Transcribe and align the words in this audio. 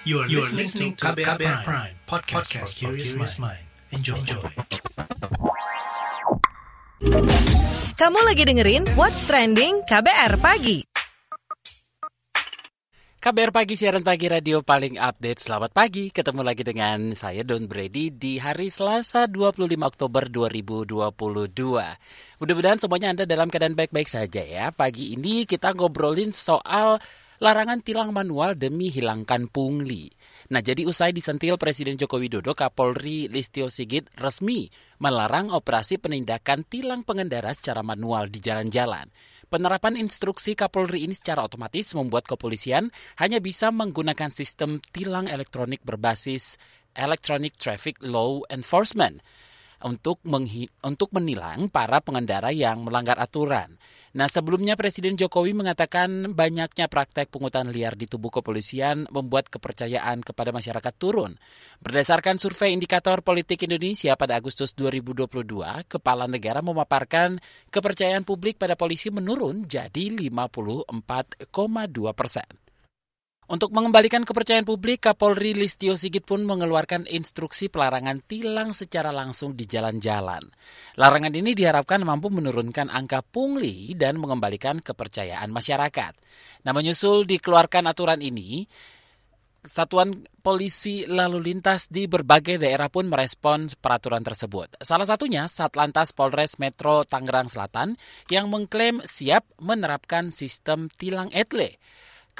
You 0.00 0.24
are, 0.24 0.28
you 0.32 0.40
are 0.40 0.48
listening 0.56 0.96
to 0.96 1.12
KBR, 1.12 1.36
KBR 1.36 1.60
Prime, 1.60 1.60
Prime 1.60 1.94
podcast, 2.08 2.48
podcast 2.48 2.72
for 2.72 2.88
curious 2.96 3.36
mind. 3.36 3.60
Enjoy. 3.92 4.16
Enjoy. 4.16 4.40
Kamu 8.00 8.20
lagi 8.24 8.48
dengerin 8.48 8.88
What's 8.96 9.20
Trending 9.28 9.84
KBR 9.84 10.40
Pagi. 10.40 10.88
KBR 13.20 13.52
Pagi, 13.52 13.76
siaran 13.76 14.00
pagi 14.00 14.32
radio 14.32 14.64
paling 14.64 14.96
update. 14.96 15.44
Selamat 15.44 15.76
pagi, 15.76 16.08
ketemu 16.08 16.48
lagi 16.48 16.64
dengan 16.64 17.12
saya 17.12 17.44
Don 17.44 17.68
Brady 17.68 18.08
di 18.08 18.40
hari 18.40 18.72
Selasa 18.72 19.28
25 19.28 19.68
Oktober 19.84 20.32
2022. 20.32 20.96
Mudah-mudahan 22.40 22.80
semuanya 22.80 23.12
Anda 23.12 23.28
dalam 23.28 23.52
keadaan 23.52 23.76
baik-baik 23.76 24.08
saja 24.08 24.40
ya. 24.40 24.72
Pagi 24.72 25.12
ini 25.12 25.44
kita 25.44 25.76
ngobrolin 25.76 26.32
soal 26.32 26.96
larangan 27.40 27.80
tilang 27.80 28.12
manual 28.12 28.52
demi 28.52 28.92
hilangkan 28.92 29.48
pungli. 29.48 30.12
Nah, 30.52 30.60
jadi 30.60 30.84
usai 30.84 31.16
disentil 31.16 31.56
Presiden 31.56 31.96
Joko 31.96 32.20
Widodo, 32.20 32.52
Kapolri 32.52 33.32
Listio 33.32 33.72
Sigit 33.72 34.12
resmi 34.20 34.68
melarang 35.00 35.48
operasi 35.48 35.96
penindakan 35.96 36.68
tilang 36.68 37.00
pengendara 37.00 37.56
secara 37.56 37.80
manual 37.80 38.28
di 38.28 38.44
jalan-jalan. 38.44 39.08
Penerapan 39.48 39.96
instruksi 39.96 40.52
Kapolri 40.52 41.08
ini 41.08 41.16
secara 41.16 41.42
otomatis 41.42 41.96
membuat 41.96 42.28
kepolisian 42.28 42.92
hanya 43.18 43.40
bisa 43.40 43.72
menggunakan 43.72 44.30
sistem 44.30 44.78
tilang 44.92 45.26
elektronik 45.26 45.80
berbasis 45.82 46.60
Electronic 46.94 47.56
Traffic 47.56 47.98
Law 48.04 48.44
Enforcement 48.52 49.24
untuk 49.84 50.20
untuk 50.84 51.08
menilang 51.12 51.72
para 51.72 52.00
pengendara 52.04 52.52
yang 52.52 52.84
melanggar 52.84 53.16
aturan. 53.16 53.76
Nah, 54.10 54.26
sebelumnya 54.26 54.74
Presiden 54.74 55.14
Jokowi 55.14 55.54
mengatakan 55.54 56.34
banyaknya 56.34 56.90
praktek 56.90 57.30
pungutan 57.30 57.70
liar 57.70 57.94
di 57.94 58.10
tubuh 58.10 58.34
kepolisian 58.34 59.06
membuat 59.06 59.46
kepercayaan 59.46 60.26
kepada 60.26 60.50
masyarakat 60.50 60.94
turun. 60.98 61.38
Berdasarkan 61.78 62.34
survei 62.42 62.74
indikator 62.74 63.22
politik 63.22 63.62
Indonesia 63.62 64.18
pada 64.18 64.34
Agustus 64.34 64.74
2022, 64.74 65.86
kepala 65.86 66.26
negara 66.26 66.58
memaparkan 66.58 67.38
kepercayaan 67.70 68.26
publik 68.26 68.58
pada 68.58 68.74
polisi 68.74 69.14
menurun 69.14 69.62
jadi 69.70 70.10
54,2 70.10 70.90
persen. 72.18 72.69
Untuk 73.50 73.74
mengembalikan 73.74 74.22
kepercayaan 74.22 74.62
publik, 74.62 75.10
Kapolri 75.10 75.58
Listio 75.58 75.98
Sigit 75.98 76.22
pun 76.22 76.46
mengeluarkan 76.46 77.10
instruksi 77.10 77.66
pelarangan 77.66 78.22
tilang 78.22 78.70
secara 78.70 79.10
langsung 79.10 79.58
di 79.58 79.66
jalan-jalan. 79.66 80.46
Larangan 80.94 81.34
ini 81.34 81.58
diharapkan 81.58 81.98
mampu 82.06 82.30
menurunkan 82.30 82.86
angka 82.86 83.26
pungli 83.26 83.98
dan 83.98 84.22
mengembalikan 84.22 84.78
kepercayaan 84.78 85.50
masyarakat. 85.50 86.14
Nah, 86.62 86.70
menyusul 86.70 87.26
dikeluarkan 87.26 87.90
aturan 87.90 88.22
ini, 88.22 88.70
Satuan 89.66 90.22
Polisi 90.46 91.10
Lalu 91.10 91.50
Lintas 91.50 91.90
di 91.90 92.06
berbagai 92.06 92.54
daerah 92.54 92.86
pun 92.86 93.10
merespon 93.10 93.66
peraturan 93.82 94.22
tersebut. 94.22 94.78
Salah 94.78 95.10
satunya 95.10 95.50
Satlantas 95.50 96.14
Polres 96.14 96.62
Metro 96.62 97.02
Tangerang 97.02 97.50
Selatan 97.50 97.98
yang 98.30 98.46
mengklaim 98.46 99.02
siap 99.02 99.42
menerapkan 99.58 100.30
sistem 100.30 100.86
tilang 100.86 101.34
etle. 101.34 101.82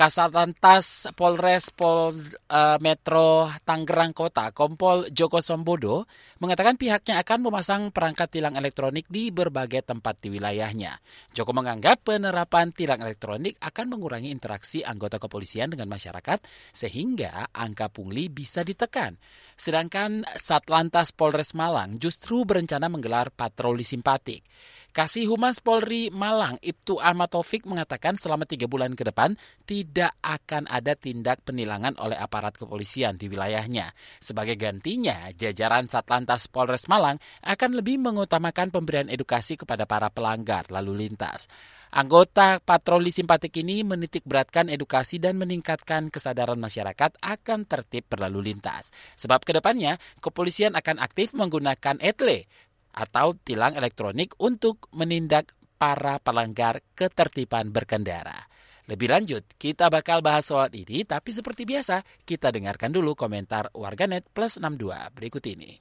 Kasatlantas 0.00 1.12
Polres 1.12 1.68
Pol 1.76 2.16
uh, 2.16 2.80
Metro 2.80 3.52
Tangerang 3.68 4.16
Kota, 4.16 4.48
Kompol 4.48 5.12
Joko 5.12 5.44
Sombodo, 5.44 6.08
mengatakan 6.40 6.80
pihaknya 6.80 7.20
akan 7.20 7.44
memasang 7.44 7.92
perangkat 7.92 8.32
tilang 8.32 8.56
elektronik 8.56 9.04
di 9.12 9.28
berbagai 9.28 9.84
tempat 9.84 10.24
di 10.24 10.32
wilayahnya. 10.32 10.96
Joko 11.36 11.52
menganggap 11.52 12.00
penerapan 12.00 12.72
tilang 12.72 13.04
elektronik 13.04 13.60
akan 13.60 13.92
mengurangi 13.92 14.32
interaksi 14.32 14.80
anggota 14.80 15.20
kepolisian 15.20 15.68
dengan 15.68 15.92
masyarakat 15.92 16.48
sehingga 16.72 17.52
angka 17.52 17.92
pungli 17.92 18.32
bisa 18.32 18.64
ditekan. 18.64 19.20
Sedangkan 19.52 20.24
Satlantas 20.40 21.12
Polres 21.12 21.52
Malang 21.52 22.00
justru 22.00 22.48
berencana 22.48 22.88
menggelar 22.88 23.28
patroli 23.28 23.84
simpatik. 23.84 24.48
Kasih 24.90 25.30
Humas 25.30 25.62
Polri 25.62 26.10
Malang, 26.10 26.58
Ibtu 26.58 26.98
Ahmad 26.98 27.30
Taufik 27.30 27.62
mengatakan 27.62 28.18
selama 28.18 28.42
tiga 28.42 28.66
bulan 28.66 28.98
ke 28.98 29.06
depan 29.06 29.39
tidak 29.62 29.89
akan 30.23 30.70
ada 30.70 30.95
tindak 30.95 31.42
penilangan 31.42 31.98
oleh 31.98 32.14
aparat 32.14 32.55
kepolisian 32.55 33.18
di 33.18 33.27
wilayahnya. 33.27 33.90
Sebagai 34.23 34.55
gantinya, 34.55 35.27
jajaran 35.34 35.90
Satlantas 35.90 36.46
Polres 36.46 36.86
Malang 36.86 37.18
akan 37.42 37.70
lebih 37.74 37.98
mengutamakan 37.98 38.70
pemberian 38.70 39.11
edukasi 39.11 39.58
kepada 39.58 39.90
para 39.90 40.06
pelanggar 40.14 40.70
lalu 40.70 41.06
lintas. 41.06 41.51
Anggota 41.90 42.62
patroli 42.62 43.11
simpatik 43.11 43.58
ini 43.58 43.83
menitik 43.83 44.23
beratkan 44.23 44.70
edukasi 44.70 45.18
dan 45.18 45.34
meningkatkan 45.34 46.07
kesadaran 46.14 46.62
masyarakat 46.62 47.18
akan 47.18 47.67
tertib 47.67 48.07
berlalu 48.07 48.55
lintas. 48.55 48.95
Sebab 49.18 49.42
ke 49.42 49.51
depannya, 49.51 49.98
kepolisian 50.22 50.78
akan 50.78 51.02
aktif 51.02 51.34
menggunakan 51.34 51.98
etle 51.98 52.46
atau 52.95 53.34
tilang 53.42 53.74
elektronik 53.74 54.39
untuk 54.39 54.86
menindak 54.95 55.55
para 55.80 56.20
pelanggar 56.20 56.84
ketertiban 56.92 57.72
berkendara. 57.72 58.49
Lebih 58.90 59.06
lanjut, 59.06 59.46
kita 59.55 59.86
bakal 59.86 60.18
bahas 60.18 60.51
soal 60.51 60.67
ini, 60.74 61.06
tapi 61.06 61.30
seperti 61.30 61.62
biasa, 61.62 62.02
kita 62.27 62.51
dengarkan 62.51 62.90
dulu 62.90 63.14
komentar 63.14 63.70
warganet 63.70 64.27
plus 64.34 64.58
62 64.58 65.14
berikut 65.14 65.46
ini. 65.46 65.78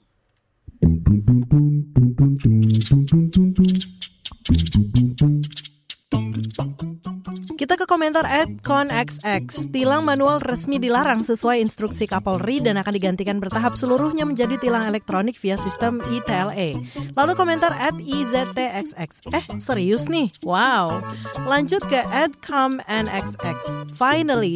Komentar 8.00 8.24
at 8.24 8.48
ConXX. 8.64 9.76
Tilang 9.76 10.08
manual 10.08 10.40
resmi 10.40 10.80
dilarang 10.80 11.20
sesuai 11.20 11.60
instruksi 11.60 12.08
Kapolri 12.08 12.64
dan 12.64 12.80
akan 12.80 12.96
digantikan 12.96 13.44
bertahap 13.44 13.76
seluruhnya 13.76 14.24
menjadi 14.24 14.56
tilang 14.56 14.88
elektronik 14.88 15.36
via 15.36 15.60
sistem 15.60 16.00
ITLE. 16.08 16.80
Lalu 17.20 17.32
komentar 17.36 17.76
at 17.76 18.00
IZTXX. 18.00 19.28
Eh, 19.36 19.44
serius 19.60 20.08
nih? 20.08 20.32
Wow. 20.48 21.04
Lanjut 21.44 21.84
ke 21.92 22.00
at 22.08 22.40
ComNXX. 22.40 23.68
Finally. 24.00 24.56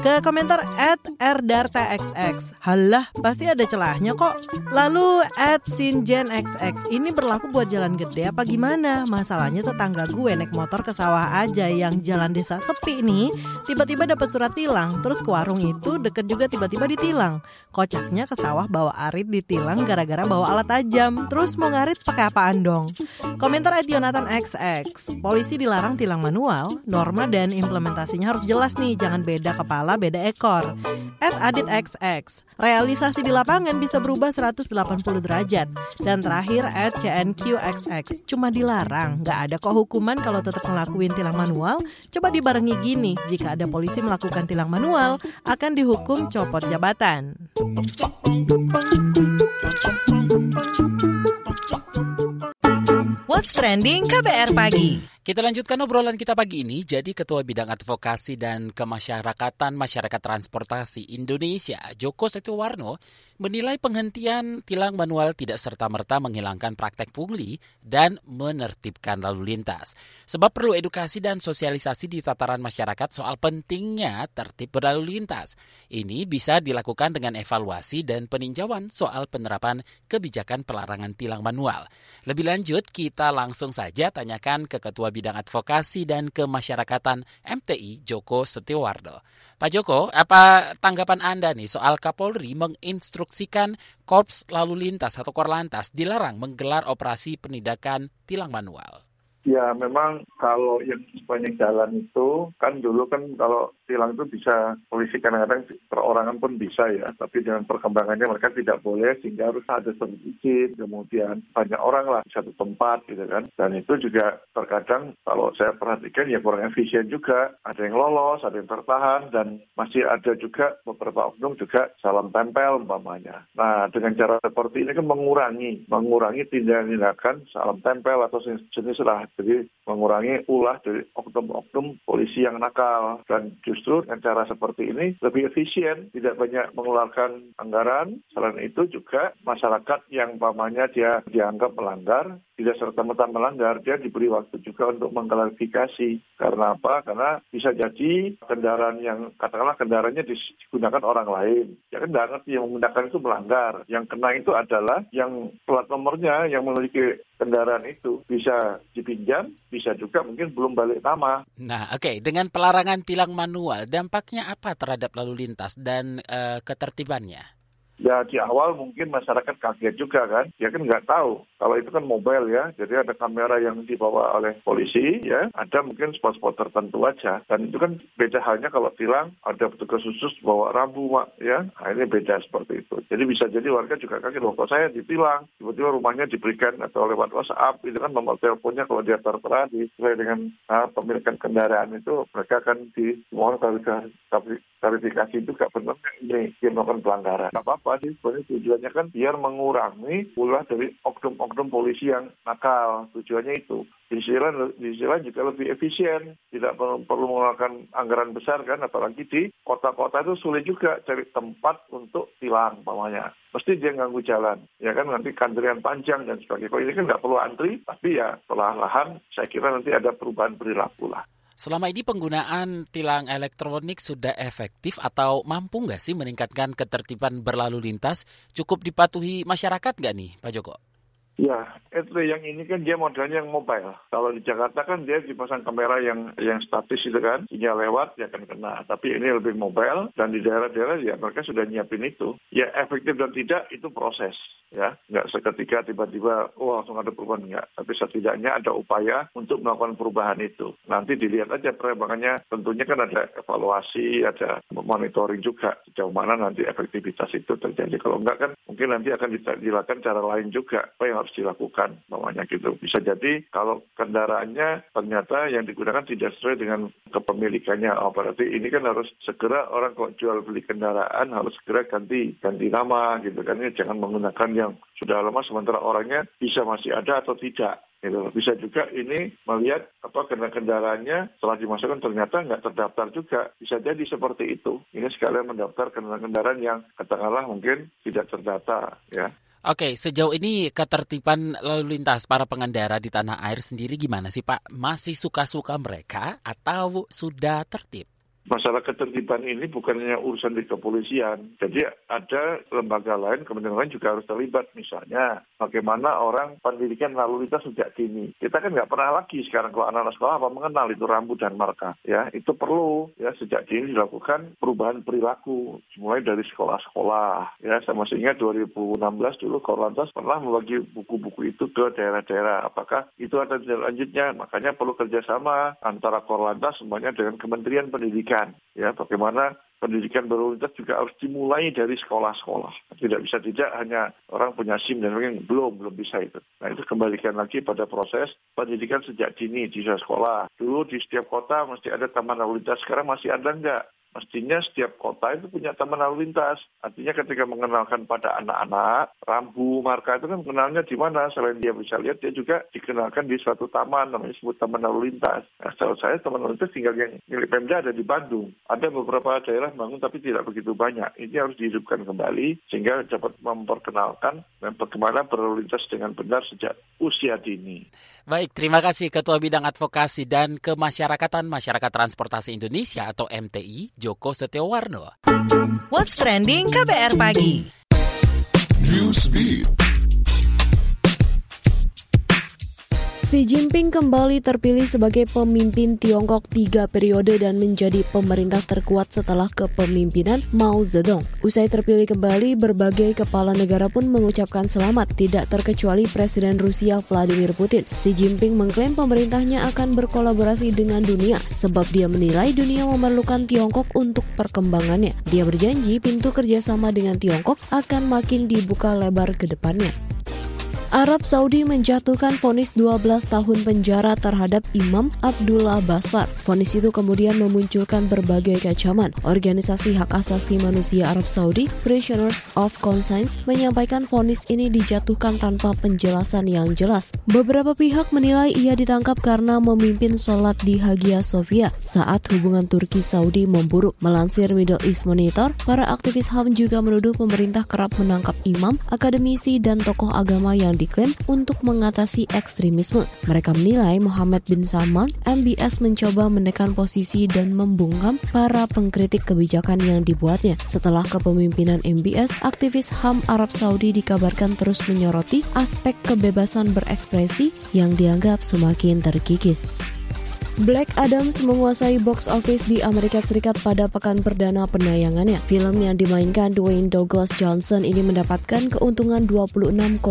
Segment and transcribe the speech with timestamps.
[0.00, 2.56] Ke komentar at RDartaXX.
[2.64, 4.40] Halah, pasti ada celahnya kok.
[4.72, 6.88] Lalu at SinjenXX.
[6.88, 9.04] Ini berlaku buat jalan gede apa gimana?
[9.04, 13.34] Masalahnya tetangga gue naik motor ke sawah aja yang jalan desa sepi nih,
[13.66, 17.42] tiba-tiba dapat surat tilang, terus ke warung itu deket juga tiba-tiba ditilang.
[17.74, 22.62] Kocaknya ke sawah bawa arit ditilang gara-gara bawa alat tajam, terus mau ngarit pakai apaan
[22.62, 22.86] dong?
[23.42, 29.26] Komentar at Jonathan XX, polisi dilarang tilang manual, norma dan implementasinya harus jelas nih, jangan
[29.26, 30.78] beda kepala, beda ekor.
[31.18, 34.70] At Adit XX, realisasi di lapangan bisa berubah 180
[35.18, 35.66] derajat.
[35.98, 41.82] Dan terakhir at CNQXX, cuma dilarang, nggak ada kok hukuman kalau tetap ngelakuin tilang manual,
[42.14, 42.30] coba
[42.80, 47.36] gini, jika ada polisi melakukan tilang manual, akan dihukum copot jabatan.
[53.28, 56.80] What's Trending KBR Pagi kita lanjutkan obrolan kita pagi ini.
[56.88, 62.96] Jadi Ketua Bidang Advokasi dan Kemasyarakatan Masyarakat Transportasi Indonesia, Joko Setiawarno,
[63.36, 69.92] menilai penghentian tilang manual tidak serta-merta menghilangkan praktek pungli dan menertibkan lalu lintas.
[70.24, 75.60] Sebab perlu edukasi dan sosialisasi di tataran masyarakat soal pentingnya tertib berlalu lintas.
[75.92, 81.84] Ini bisa dilakukan dengan evaluasi dan peninjauan soal penerapan kebijakan pelarangan tilang manual.
[82.24, 89.24] Lebih lanjut, kita langsung saja tanyakan ke Ketua Bidang Advokasi dan Kemasyarakatan MTI Joko Setiawardo.
[89.58, 93.74] Pak Joko, apa tanggapan Anda nih soal Kapolri menginstruksikan
[94.06, 99.07] Korps Lalu Lintas atau Korlantas dilarang menggelar operasi penindakan tilang manual?
[99.48, 105.16] Ya memang kalau yang sepanjang jalan itu kan dulu kan kalau tilang itu bisa polisi
[105.16, 110.76] kadang-kadang perorangan pun bisa ya, tapi dengan perkembangannya mereka tidak boleh sehingga harus ada izin,
[110.76, 113.48] kemudian banyak orang lah di satu tempat gitu kan.
[113.56, 117.56] Dan itu juga terkadang kalau saya perhatikan ya kurang efisien juga.
[117.64, 122.84] Ada yang lolos, ada yang tertahan, dan masih ada juga beberapa oknum juga salam tempel
[122.84, 123.48] umpamanya.
[123.56, 129.24] Nah dengan cara seperti ini kan mengurangi, mengurangi tindakan-tindakan salam tempel atau jenis lah.
[129.38, 133.22] Jadi mengurangi ulah dari oknum-oknum polisi yang nakal.
[133.30, 138.18] Dan justru dengan cara seperti ini lebih efisien, tidak banyak mengeluarkan anggaran.
[138.34, 144.58] Selain itu juga masyarakat yang pamannya dia dianggap melanggar, tidak serta-merta melanggar, dia diberi waktu
[144.66, 146.34] juga untuk mengklarifikasi.
[146.34, 147.06] Karena apa?
[147.06, 151.66] Karena bisa jadi kendaraan yang katakanlah kendaraannya digunakan orang lain.
[151.94, 153.72] Ya kan nggak ngerti yang menggunakan itu melanggar.
[153.86, 160.26] Yang kena itu adalah yang plat nomornya yang memiliki kendaraan itu bisa dipinjam, bisa juga
[160.26, 161.46] mungkin belum balik nama.
[161.62, 162.16] Nah, oke, okay.
[162.18, 167.57] dengan pelarangan tilang manual, dampaknya apa terhadap lalu lintas dan uh, ketertibannya?
[167.98, 171.42] Ya di awal mungkin masyarakat kaget juga kan, ya kan nggak tahu.
[171.58, 176.14] Kalau itu kan mobile ya, jadi ada kamera yang dibawa oleh polisi ya, ada mungkin
[176.14, 177.42] spot-spot tertentu aja.
[177.50, 181.10] Dan itu kan beda halnya kalau tilang ada petugas khusus bawa rambu
[181.42, 183.02] ya, nah, ini beda seperti itu.
[183.10, 187.34] Jadi bisa jadi warga juga kaget, loh kok saya ditilang, tiba-tiba rumahnya diberikan atau lewat
[187.34, 192.62] WhatsApp, itu kan nomor teleponnya kalau dia tertera sesuai dengan nah, pemilikan kendaraan itu mereka
[192.62, 193.58] akan dimohon
[194.78, 197.50] klarifikasi itu gak benar ini dia melakukan pelanggaran.
[197.50, 203.08] Gak apa-apa apa sih sebenarnya tujuannya kan biar mengurangi ulah dari oknum-oknum polisi yang nakal.
[203.16, 203.88] Tujuannya itu.
[204.12, 206.36] Di sisi lain, di sisi lain juga lebih efisien.
[206.52, 211.88] Tidak perlu, perlu mengeluarkan anggaran besar kan apalagi di kota-kota itu sulit juga cari tempat
[211.96, 214.60] untuk tilang pamannya mesti dia ganggu jalan.
[214.76, 216.68] Ya kan nanti kantrian panjang dan sebagainya.
[216.68, 221.08] Kalau ini kan nggak perlu antri tapi ya perlahan-lahan saya kira nanti ada perubahan perilaku
[221.08, 221.24] lah
[221.58, 228.30] Selama ini penggunaan tilang elektronik sudah efektif atau mampu nggak sih meningkatkan ketertiban berlalu lintas?
[228.54, 230.87] Cukup dipatuhi masyarakat nggak nih Pak Joko?
[231.38, 233.94] Ya, itu yang ini kan dia modelnya yang mobile.
[234.10, 238.26] Kalau di Jakarta kan dia dipasang kamera yang yang statis itu kan, sinyal lewat ya
[238.26, 238.82] akan kena.
[238.90, 242.34] Tapi ini lebih mobile dan di daerah-daerah ya mereka sudah nyiapin itu.
[242.50, 244.34] Ya efektif dan tidak itu proses
[244.74, 247.66] ya, nggak seketika tiba-tiba oh langsung ada perubahan nggak.
[247.78, 250.74] Tapi setidaknya ada upaya untuk melakukan perubahan itu.
[250.90, 252.50] Nanti dilihat aja perkembangannya.
[252.50, 257.94] Tentunya kan ada evaluasi, ada monitoring juga sejauh mana nanti efektivitas itu terjadi.
[258.02, 260.90] Kalau enggak kan mungkin nanti akan dilakukan cara lain juga.
[260.98, 262.76] Apa yang harus dilakukan namanya gitu.
[262.78, 267.92] Bisa jadi kalau kendaraannya ternyata yang digunakan tidak sesuai dengan kepemilikannya.
[267.98, 272.66] Oh, berarti ini kan harus segera orang kalau jual beli kendaraan harus segera ganti ganti
[272.68, 273.58] nama gitu kan.
[273.58, 277.82] Ini jangan menggunakan yang sudah lama sementara orangnya bisa masih ada atau tidak.
[277.98, 278.30] Gitu.
[278.30, 283.40] Bisa juga ini melihat apa kendaraan-kendaraannya setelah dimasukkan ternyata nggak terdaftar juga.
[283.58, 284.78] Bisa jadi seperti itu.
[284.94, 289.34] Ini sekalian mendaftar kendaraan-kendaraan yang katakanlah mungkin tidak terdata ya.
[289.58, 294.70] Oke, sejauh ini ketertiban lalu lintas para pengendara di tanah air sendiri gimana sih Pak?
[294.70, 298.17] Masih suka-suka mereka atau sudah tertib?
[298.48, 301.54] Masalah ketertiban ini bukan hanya urusan di kepolisian.
[301.60, 304.72] Jadi ada lembaga lain, kementerian lain juga harus terlibat.
[304.72, 308.32] Misalnya bagaimana orang pendidikan lalu lintas sejak dini.
[308.40, 311.94] Kita kan nggak pernah lagi sekarang kalau anak-anak sekolah apa mengenal itu rambut dan marka.
[312.02, 315.84] Ya itu perlu ya sejak dini dilakukan perubahan perilaku.
[316.00, 317.60] Mulai dari sekolah-sekolah.
[317.60, 318.98] Ya saya masih ingat 2016
[319.44, 322.64] dulu Korlantas pernah membagi buku-buku itu ke daerah-daerah.
[322.64, 324.32] Apakah itu ada lanjutnya?
[324.32, 328.48] Makanya perlu kerjasama antara Korlantas semuanya dengan Kementerian Pendidikan pendidikan.
[328.78, 332.98] Ya, bagaimana pendidikan berlintas juga harus dimulai dari sekolah-sekolah.
[332.98, 336.38] Tidak bisa tidak hanya orang punya SIM dan mungkin belum, belum bisa itu.
[336.62, 340.50] Nah itu kembalikan lagi pada proses pendidikan sejak dini di sekolah.
[340.58, 343.82] Dulu di setiap kota mesti ada taman lalu lintas, sekarang masih ada enggak?
[344.18, 346.58] Mestinya setiap kota itu punya taman lalu lintas.
[346.82, 351.30] Artinya ketika mengenalkan pada anak-anak, rambu, marka itu kan mengenalnya di mana.
[351.30, 355.46] Selain dia bisa lihat, dia juga dikenalkan di suatu taman, namanya disebut taman lalu lintas.
[355.62, 358.50] Nah, setahu saya taman lalu lintas tinggal yang milik Pemda ada di Bandung.
[358.66, 361.14] Ada beberapa daerah bangun tapi tidak begitu banyak.
[361.14, 367.38] Ini harus dihidupkan kembali sehingga dapat memperkenalkan dan bagaimana berlalu lintas dengan benar sejak usia
[367.38, 367.86] dini.
[368.28, 375.16] Baik, terima kasih Ketua Bidang Advokasi dan Kemasyarakatan Masyarakat Transportasi Indonesia atau MTI, Joko Setiawarno.
[375.88, 377.64] What's Trending KBR Pagi
[383.28, 390.40] Xi Jinping kembali terpilih sebagai pemimpin Tiongkok tiga periode dan menjadi pemerintah terkuat setelah kepemimpinan
[390.56, 391.20] Mao Zedong.
[391.44, 397.84] Usai terpilih kembali, berbagai kepala negara pun mengucapkan selamat, tidak terkecuali Presiden Rusia Vladimir Putin.
[398.00, 404.24] Xi Jinping mengklaim pemerintahnya akan berkolaborasi dengan dunia, sebab dia menilai dunia memerlukan Tiongkok untuk
[404.40, 405.12] perkembangannya.
[405.28, 409.92] Dia berjanji pintu kerjasama dengan Tiongkok akan makin dibuka lebar ke depannya.
[410.88, 416.24] Arab Saudi menjatuhkan vonis 12 tahun penjara terhadap Imam Abdullah Basfar.
[416.48, 419.12] Vonis itu kemudian memunculkan berbagai kecaman.
[419.20, 426.48] Organisasi hak asasi manusia Arab Saudi, Prisoners of Conscience, menyampaikan vonis ini dijatuhkan tanpa penjelasan
[426.48, 427.12] yang jelas.
[427.28, 433.92] Beberapa pihak menilai ia ditangkap karena memimpin sholat di Hagia Sophia saat hubungan Turki-Saudi memburuk.
[434.00, 439.76] Melansir Middle East Monitor, para aktivis HAM juga menuduh pemerintah kerap menangkap imam, akademisi, dan
[439.76, 443.02] tokoh agama yang diklaim untuk mengatasi ekstremisme.
[443.26, 450.06] Mereka menilai Muhammad bin Salman, MBS mencoba menekan posisi dan membungkam para pengkritik kebijakan yang
[450.06, 450.54] dibuatnya.
[450.70, 458.38] Setelah kepemimpinan MBS, aktivis HAM Arab Saudi dikabarkan terus menyoroti aspek kebebasan berekspresi yang dianggap
[458.38, 459.97] semakin terkikis.
[460.66, 465.38] Black Adams menguasai box office di Amerika Serikat pada pekan perdana penayangannya.
[465.46, 470.02] Film yang dimainkan Dwayne Douglas Johnson ini mendapatkan keuntungan 26,8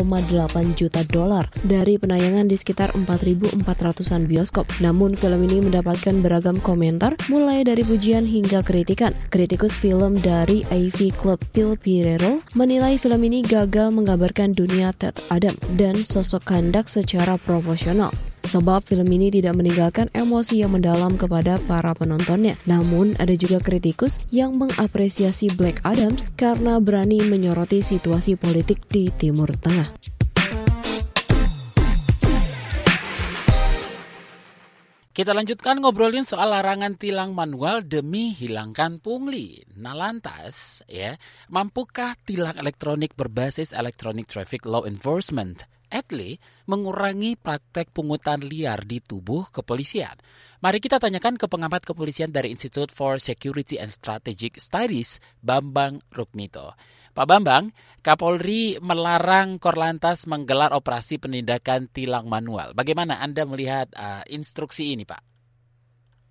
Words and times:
juta 0.80 1.04
dolar 1.12 1.52
dari 1.68 2.00
penayangan 2.00 2.48
di 2.48 2.56
sekitar 2.56 2.96
4.400-an 2.96 4.24
bioskop. 4.24 4.64
Namun 4.80 5.20
film 5.20 5.44
ini 5.44 5.68
mendapatkan 5.68 6.16
beragam 6.24 6.64
komentar 6.64 7.20
mulai 7.28 7.68
dari 7.68 7.84
pujian 7.84 8.24
hingga 8.24 8.64
kritikan. 8.64 9.12
Kritikus 9.28 9.76
film 9.76 10.16
dari 10.16 10.64
AV 10.72 11.12
Club 11.12 11.44
Phil 11.52 11.76
Pirero 11.76 12.40
menilai 12.56 12.96
film 12.96 13.20
ini 13.20 13.44
gagal 13.44 13.92
menggambarkan 13.92 14.56
dunia 14.56 14.96
Ted 14.96 15.20
Adam 15.28 15.60
dan 15.76 16.00
sosok 16.00 16.48
kandak 16.48 16.88
secara 16.88 17.36
profesional 17.36 18.16
sebab 18.48 18.82
film 18.88 19.06
ini 19.12 19.28
tidak 19.30 19.60
meninggalkan 19.60 20.08
emosi 20.16 20.64
yang 20.64 20.74
mendalam 20.74 21.20
kepada 21.20 21.60
para 21.68 21.92
penontonnya. 21.92 22.56
Namun, 22.64 23.14
ada 23.20 23.36
juga 23.36 23.60
kritikus 23.60 24.18
yang 24.32 24.56
mengapresiasi 24.56 25.52
Black 25.54 25.84
Adams 25.84 26.24
karena 26.40 26.80
berani 26.80 27.20
menyoroti 27.28 27.84
situasi 27.84 28.40
politik 28.40 28.82
di 28.88 29.12
Timur 29.12 29.52
Tengah. 29.52 30.16
Kita 35.18 35.34
lanjutkan 35.34 35.82
ngobrolin 35.82 36.30
soal 36.30 36.54
larangan 36.54 36.94
tilang 36.94 37.34
manual 37.34 37.82
demi 37.82 38.38
hilangkan 38.38 39.02
pungli. 39.02 39.66
Nah 39.74 39.98
lantas, 39.98 40.86
ya, 40.86 41.18
mampukah 41.50 42.14
tilang 42.22 42.54
elektronik 42.54 43.18
berbasis 43.18 43.74
Electronic 43.74 44.30
Traffic 44.30 44.62
Law 44.70 44.86
Enforcement 44.86 45.66
Atlee 45.88 46.42
mengurangi 46.68 47.40
praktek 47.40 47.96
pungutan 47.96 48.44
liar 48.44 48.84
di 48.84 49.00
tubuh 49.00 49.48
kepolisian. 49.54 50.16
Mari 50.60 50.82
kita 50.82 50.98
tanyakan 50.98 51.38
ke 51.38 51.46
pengamat 51.46 51.86
kepolisian 51.86 52.34
dari 52.34 52.50
Institute 52.50 52.90
for 52.90 53.22
Security 53.22 53.78
and 53.78 53.94
Strategic 53.94 54.58
Studies, 54.58 55.22
Bambang 55.40 56.02
Rukmito. 56.10 56.74
Pak 57.14 57.26
Bambang, 57.26 57.74
Kapolri 58.02 58.78
melarang 58.82 59.58
Korlantas 59.58 60.26
menggelar 60.26 60.74
operasi 60.74 61.18
penindakan 61.18 61.90
tilang 61.90 62.30
manual. 62.30 62.74
Bagaimana 62.78 63.22
Anda 63.22 63.46
melihat 63.46 63.90
uh, 63.94 64.22
instruksi 64.30 64.94
ini, 64.94 65.06
Pak? 65.06 65.37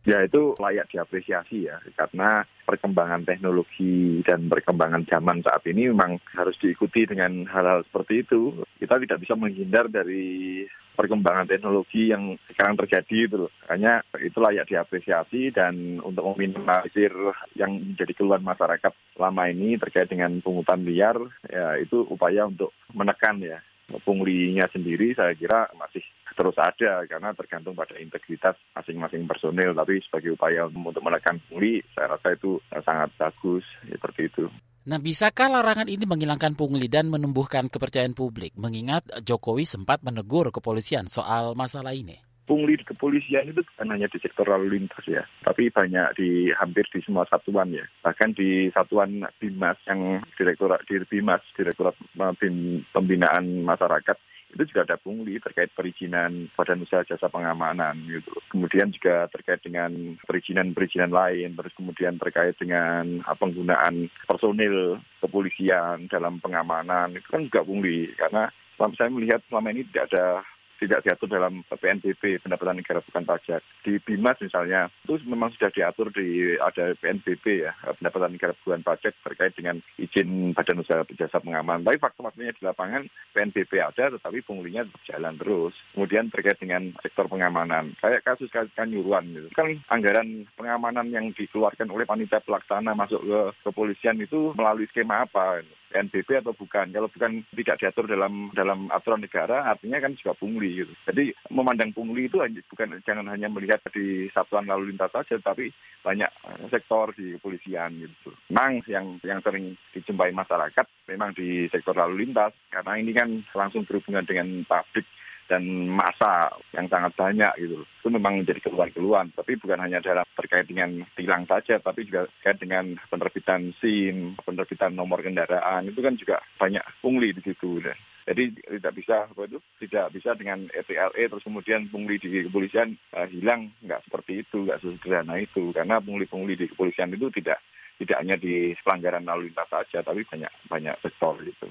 Ya 0.07 0.23
itu 0.23 0.55
layak 0.63 0.87
diapresiasi 0.95 1.67
ya, 1.67 1.83
karena 1.99 2.47
perkembangan 2.63 3.27
teknologi 3.27 4.23
dan 4.23 4.47
perkembangan 4.47 5.03
zaman 5.03 5.43
saat 5.43 5.67
ini 5.67 5.91
memang 5.91 6.23
harus 6.31 6.55
diikuti 6.63 7.11
dengan 7.11 7.43
hal-hal 7.51 7.83
seperti 7.83 8.23
itu. 8.23 8.55
Kita 8.79 9.03
tidak 9.03 9.19
bisa 9.27 9.35
menghindar 9.35 9.91
dari 9.91 10.63
perkembangan 10.95 11.51
teknologi 11.51 12.15
yang 12.15 12.39
sekarang 12.47 12.79
terjadi 12.79 13.17
itu. 13.27 13.51
Makanya 13.67 14.07
itu 14.23 14.39
layak 14.39 14.71
diapresiasi 14.71 15.51
dan 15.51 15.99
untuk 15.99 16.39
meminimalisir 16.39 17.11
yang 17.59 17.75
menjadi 17.75 18.15
keluhan 18.15 18.47
masyarakat 18.47 18.95
lama 19.19 19.43
ini 19.51 19.75
terkait 19.75 20.07
dengan 20.07 20.39
pungutan 20.39 20.87
liar, 20.87 21.19
ya 21.51 21.83
itu 21.83 22.07
upaya 22.07 22.47
untuk 22.47 22.71
menekan 22.95 23.43
ya 23.43 23.59
punglinya 24.03 24.67
sendiri 24.75 25.15
saya 25.15 25.31
kira 25.39 25.71
masih 25.79 26.03
terus 26.37 26.55
ada 26.61 27.09
karena 27.09 27.33
tergantung 27.33 27.73
pada 27.73 27.97
integritas 27.97 28.55
masing-masing 28.77 29.25
personil 29.25 29.73
tapi 29.73 29.99
sebagai 30.05 30.37
upaya 30.37 30.69
untuk 30.69 31.01
menekan 31.01 31.41
pungli 31.49 31.81
saya 31.97 32.15
rasa 32.15 32.37
itu 32.37 32.61
sangat 32.85 33.11
bagus 33.17 33.65
seperti 33.89 34.29
itu. 34.29 34.47
Nah, 34.87 35.03
bisakah 35.03 35.51
larangan 35.51 35.91
ini 35.91 36.07
menghilangkan 36.07 36.55
pungli 36.55 36.87
dan 36.87 37.11
menumbuhkan 37.11 37.67
kepercayaan 37.67 38.15
publik? 38.15 38.55
Mengingat 38.55 39.03
Jokowi 39.27 39.67
sempat 39.67 40.07
menegur 40.07 40.55
kepolisian 40.55 41.11
soal 41.11 41.59
masalah 41.59 41.91
ini 41.91 42.23
pungli 42.47 42.79
di 42.79 42.87
kepolisian 42.87 43.51
itu 43.51 43.61
bukan 43.61 43.91
hanya 43.91 44.07
di 44.07 44.19
sektor 44.23 44.47
lalu 44.47 44.79
lintas 44.79 45.03
ya, 45.05 45.27
tapi 45.43 45.69
banyak 45.69 46.15
di 46.15 46.55
hampir 46.55 46.87
di 46.95 47.03
semua 47.03 47.27
satuan 47.27 47.75
ya. 47.75 47.83
Bahkan 48.07 48.39
di 48.39 48.71
satuan 48.71 49.27
Bimas 49.43 49.77
yang 49.91 50.23
direktorat 50.39 50.87
di 50.87 51.03
Bimas, 51.11 51.43
direktorat 51.59 51.99
Bim, 52.39 52.87
pembinaan 52.95 53.67
masyarakat 53.67 54.17
itu 54.55 54.63
juga 54.73 54.87
ada 54.87 54.97
pungli 54.97 55.37
terkait 55.43 55.75
perizinan 55.75 56.49
badan 56.55 56.87
usaha 56.87 57.03
jasa 57.05 57.27
pengamanan 57.29 57.99
gitu. 58.09 58.33
Kemudian 58.49 58.95
juga 58.95 59.27
terkait 59.29 59.61
dengan 59.61 59.91
perizinan-perizinan 60.25 61.13
lain, 61.13 61.59
terus 61.59 61.75
kemudian 61.77 62.17
terkait 62.17 62.57
dengan 62.57 63.21
penggunaan 63.27 64.09
personil 64.25 65.03
kepolisian 65.21 66.07
dalam 66.09 66.39
pengamanan 66.41 67.19
itu 67.19 67.29
kan 67.29 67.43
juga 67.45 67.67
pungli 67.67 68.11
karena 68.17 68.49
saya 68.77 69.09
melihat 69.09 69.41
selama 69.49 69.73
ini 69.73 69.89
tidak 69.89 70.13
ada 70.13 70.45
tidak 70.81 71.05
diatur 71.05 71.29
dalam 71.29 71.65
PNBP 71.69 72.41
pendapatan 72.45 72.81
negara 72.81 73.01
bukan 73.05 73.25
pajak. 73.25 73.61
Di 73.83 73.99
Bimas 74.03 74.39
misalnya 74.41 74.89
itu 75.05 75.21
memang 75.27 75.53
sudah 75.57 75.71
diatur 75.73 76.13
di 76.13 76.57
ada 76.61 76.93
PNBP 76.97 77.67
ya 77.69 77.73
pendapatan 77.97 78.37
negara 78.37 78.53
bukan 78.63 78.83
pajak 78.85 79.13
terkait 79.25 79.53
dengan 79.57 79.81
izin 79.97 80.53
badan 80.53 80.83
usaha 80.83 81.05
jasa 81.17 81.41
pengaman. 81.41 81.83
Tapi 81.85 81.97
fakta-faktanya 82.01 82.57
di 82.57 82.63
lapangan 82.65 83.03
PNBP 83.33 83.73
ada 83.81 84.13
tetapi 84.13 84.45
punglinya 84.45 84.85
tetap 84.85 85.03
jalan 85.09 85.35
terus. 85.41 85.75
Kemudian 85.97 86.29
terkait 86.29 86.59
dengan 86.61 86.93
sektor 87.01 87.27
pengamanan 87.27 87.97
kayak 88.01 88.25
kasus 88.27 88.53
kasus 88.53 88.73
kanyuruan 88.77 89.27
gitu. 89.33 89.49
Kan 89.57 89.81
anggaran 89.89 90.45
pengamanan 90.59 91.09
yang 91.13 91.31
dikeluarkan 91.33 91.89
oleh 91.93 92.05
panitia 92.09 92.43
pelaksana 92.43 92.93
masuk 92.93 93.23
ke 93.23 93.41
kepolisian 93.65 94.19
itu 94.21 94.53
melalui 94.57 94.89
skema 94.91 95.25
apa? 95.25 95.63
PNBP 95.87 96.43
atau 96.43 96.53
bukan. 96.53 96.91
Kalau 96.91 97.09
bukan 97.09 97.47
tidak 97.55 97.79
diatur 97.79 98.05
dalam 98.11 98.51
dalam 98.53 98.91
aturan 98.91 99.23
negara 99.23 99.71
artinya 99.71 100.03
kan 100.03 100.19
juga 100.19 100.35
pungli 100.35 100.66
pungli 100.67 100.83
gitu. 100.83 100.93
Jadi 101.07 101.25
memandang 101.55 101.91
pungli 101.95 102.27
itu 102.27 102.43
bukan 102.43 102.99
jangan 103.07 103.31
hanya 103.31 103.47
melihat 103.47 103.79
di 103.95 104.27
satuan 104.35 104.67
lalu 104.67 104.91
lintas 104.91 105.15
saja, 105.15 105.39
tapi 105.39 105.71
banyak 106.03 106.27
eh, 106.27 106.67
sektor 106.71 107.15
di 107.15 107.39
kepolisian 107.39 107.95
gitu. 108.03 108.35
Memang 108.51 108.83
yang 108.91 109.07
yang 109.23 109.41
sering 109.43 109.79
dijumpai 109.95 110.35
masyarakat 110.35 110.87
memang 111.07 111.31
di 111.39 111.71
sektor 111.71 111.95
lalu 111.95 112.27
lintas 112.27 112.53
karena 112.75 112.93
ini 112.99 113.13
kan 113.15 113.29
langsung 113.55 113.87
berhubungan 113.87 114.27
dengan 114.27 114.67
publik 114.67 115.07
dan 115.47 115.63
masa 115.87 116.51
yang 116.75 116.91
sangat 116.91 117.15
banyak 117.15 117.55
gitu. 117.63 117.87
Itu 118.03 118.11
memang 118.11 118.43
menjadi 118.43 118.67
keluhan-keluhan. 118.67 119.31
Tapi 119.31 119.55
bukan 119.63 119.79
hanya 119.79 120.03
dalam 120.03 120.27
terkait 120.35 120.67
dengan 120.67 121.07
tilang 121.15 121.47
saja, 121.47 121.79
tapi 121.79 122.03
juga 122.03 122.27
terkait 122.43 122.59
dengan 122.59 122.99
penerbitan 123.07 123.71
SIM, 123.79 124.35
penerbitan 124.43 124.99
nomor 124.99 125.23
kendaraan. 125.23 125.87
Itu 125.87 126.03
kan 126.03 126.19
juga 126.19 126.43
banyak 126.59 126.83
pungli 126.99 127.31
di 127.31 127.47
situ. 127.47 127.79
Jadi 128.27 128.59
tidak 128.59 128.95
bisa 128.99 129.31
apa 129.31 129.47
itu 129.47 129.63
tidak 129.87 130.11
bisa 130.11 130.35
dengan 130.35 130.67
ETLE 130.75 131.31
terus 131.31 131.47
kemudian 131.47 131.87
pungli 131.87 132.19
di 132.19 132.43
kepolisian 132.51 132.99
uh, 133.15 133.23
hilang 133.31 133.71
nggak 133.87 134.03
seperti 134.11 134.43
itu 134.43 134.67
nggak 134.67 134.83
sesederhana 134.83 135.39
itu 135.39 135.71
karena 135.71 136.03
pungli-pungli 136.03 136.59
di 136.59 136.67
kepolisian 136.67 137.15
itu 137.15 137.31
tidak 137.31 137.63
tidak 138.03 138.19
hanya 138.19 138.35
di 138.35 138.75
pelanggaran 138.83 139.23
lalu 139.23 139.49
lintas 139.49 139.71
saja 139.71 140.03
tapi 140.03 140.27
banyak 140.27 140.53
banyak 140.67 140.95
sektor 141.07 141.39
itu. 141.39 141.71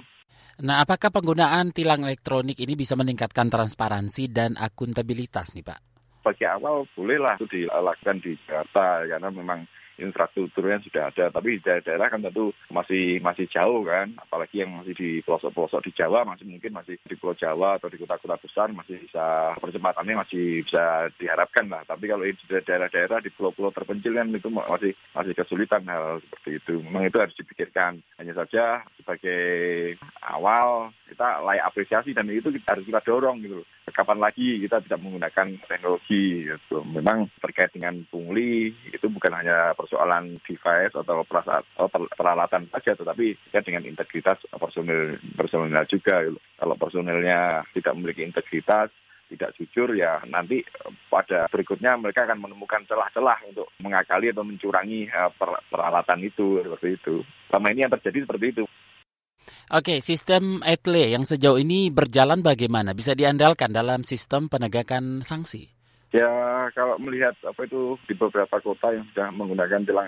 Nah, 0.56 0.88
apakah 0.88 1.12
penggunaan 1.12 1.76
tilang 1.76 2.08
elektronik 2.08 2.56
ini 2.64 2.80
bisa 2.80 2.96
meningkatkan 2.96 3.52
transparansi 3.52 4.32
dan 4.32 4.56
akuntabilitas 4.56 5.52
nih 5.52 5.68
Pak? 5.68 5.80
Bagi 6.24 6.48
awal 6.48 6.88
bolehlah 6.96 7.36
itu 7.36 7.68
dilakukan 7.68 8.24
di 8.24 8.40
Jakarta 8.48 9.04
karena 9.04 9.28
memang 9.28 9.68
infrastrukturnya 10.00 10.84
sudah 10.84 11.12
ada. 11.12 11.26
Tapi 11.32 11.58
di 11.58 11.64
daerah-daerah 11.64 12.08
kan 12.12 12.22
tentu 12.24 12.52
masih 12.72 13.20
masih 13.24 13.46
jauh 13.48 13.84
kan, 13.88 14.12
apalagi 14.20 14.64
yang 14.64 14.76
masih 14.76 14.94
di 14.96 15.10
pelosok-pelosok 15.24 15.88
di 15.88 15.92
Jawa, 15.96 16.28
masih 16.28 16.46
mungkin 16.48 16.76
masih 16.76 17.00
di 17.04 17.16
Pulau 17.16 17.36
Jawa 17.36 17.80
atau 17.80 17.88
di 17.88 17.98
kota-kota 18.00 18.38
besar 18.40 18.68
masih 18.72 19.00
bisa 19.00 19.56
percepatannya 19.60 20.16
masih 20.20 20.64
bisa 20.64 21.10
diharapkan 21.20 21.66
lah. 21.72 21.84
Tapi 21.88 22.06
kalau 22.08 22.24
di 22.28 22.36
daerah-daerah 22.48 23.20
di 23.24 23.32
pulau-pulau 23.32 23.72
terpencil 23.72 24.16
kan 24.16 24.28
itu 24.32 24.50
masih 24.52 24.92
masih 25.16 25.34
kesulitan 25.34 25.88
hal 25.88 26.20
seperti 26.24 26.50
itu. 26.60 26.74
Memang 26.84 27.08
itu 27.08 27.18
harus 27.20 27.36
dipikirkan. 27.38 28.00
Hanya 28.20 28.34
saja 28.36 28.84
sebagai 29.00 29.96
awal 30.24 30.92
kita 31.06 31.40
layak 31.46 31.68
apresiasi 31.70 32.12
dan 32.12 32.28
itu 32.28 32.50
kita 32.50 32.76
harus 32.76 32.86
kita 32.88 33.02
dorong 33.06 33.40
gitu 33.46 33.62
Kapan 33.96 34.20
lagi 34.20 34.60
kita 34.60 34.84
tidak 34.84 35.00
menggunakan 35.00 35.56
teknologi 35.72 36.50
gitu. 36.50 36.84
Memang 36.84 37.32
terkait 37.40 37.72
dengan 37.72 38.02
pungli 38.12 38.76
itu 38.92 39.08
bukan 39.08 39.32
hanya 39.32 39.72
persoalan 39.86 40.42
device 40.42 40.98
atau 40.98 41.22
peralatan 42.18 42.66
saja, 42.74 42.98
tetapi 42.98 43.38
ya 43.54 43.62
dengan 43.62 43.86
integritas 43.86 44.42
personil 44.50 45.22
personilnya 45.38 45.86
juga. 45.86 46.26
Kalau 46.58 46.76
personilnya 46.76 47.62
tidak 47.78 47.94
memiliki 47.94 48.26
integritas, 48.26 48.90
tidak 49.30 49.54
jujur 49.58 49.94
ya 49.98 50.22
nanti 50.30 50.62
pada 51.10 51.50
berikutnya 51.50 51.98
mereka 51.98 52.30
akan 52.30 52.46
menemukan 52.46 52.86
celah-celah 52.86 53.42
untuk 53.50 53.70
mengakali 53.82 54.30
atau 54.30 54.46
mencurangi 54.46 55.10
uh, 55.10 55.32
peralatan 55.70 56.22
itu 56.26 56.62
seperti 56.62 56.98
itu. 56.98 57.16
Selama 57.50 57.68
ini 57.74 57.86
yang 57.86 57.94
terjadi 57.94 58.26
seperti 58.26 58.48
itu. 58.58 58.66
Oke, 59.70 60.02
sistem 60.02 60.66
etle 60.66 61.14
yang 61.14 61.22
sejauh 61.22 61.62
ini 61.62 61.94
berjalan 61.94 62.42
bagaimana? 62.42 62.98
Bisa 62.98 63.14
diandalkan 63.14 63.70
dalam 63.70 64.02
sistem 64.02 64.50
penegakan 64.50 65.22
sanksi? 65.22 65.75
Ya 66.16 66.32
kalau 66.72 66.96
melihat 66.96 67.36
apa 67.44 67.68
itu 67.68 68.00
di 68.08 68.16
beberapa 68.16 68.64
kota 68.64 68.96
yang 68.96 69.04
sudah 69.12 69.36
menggunakan 69.36 69.84
tilang 69.84 70.08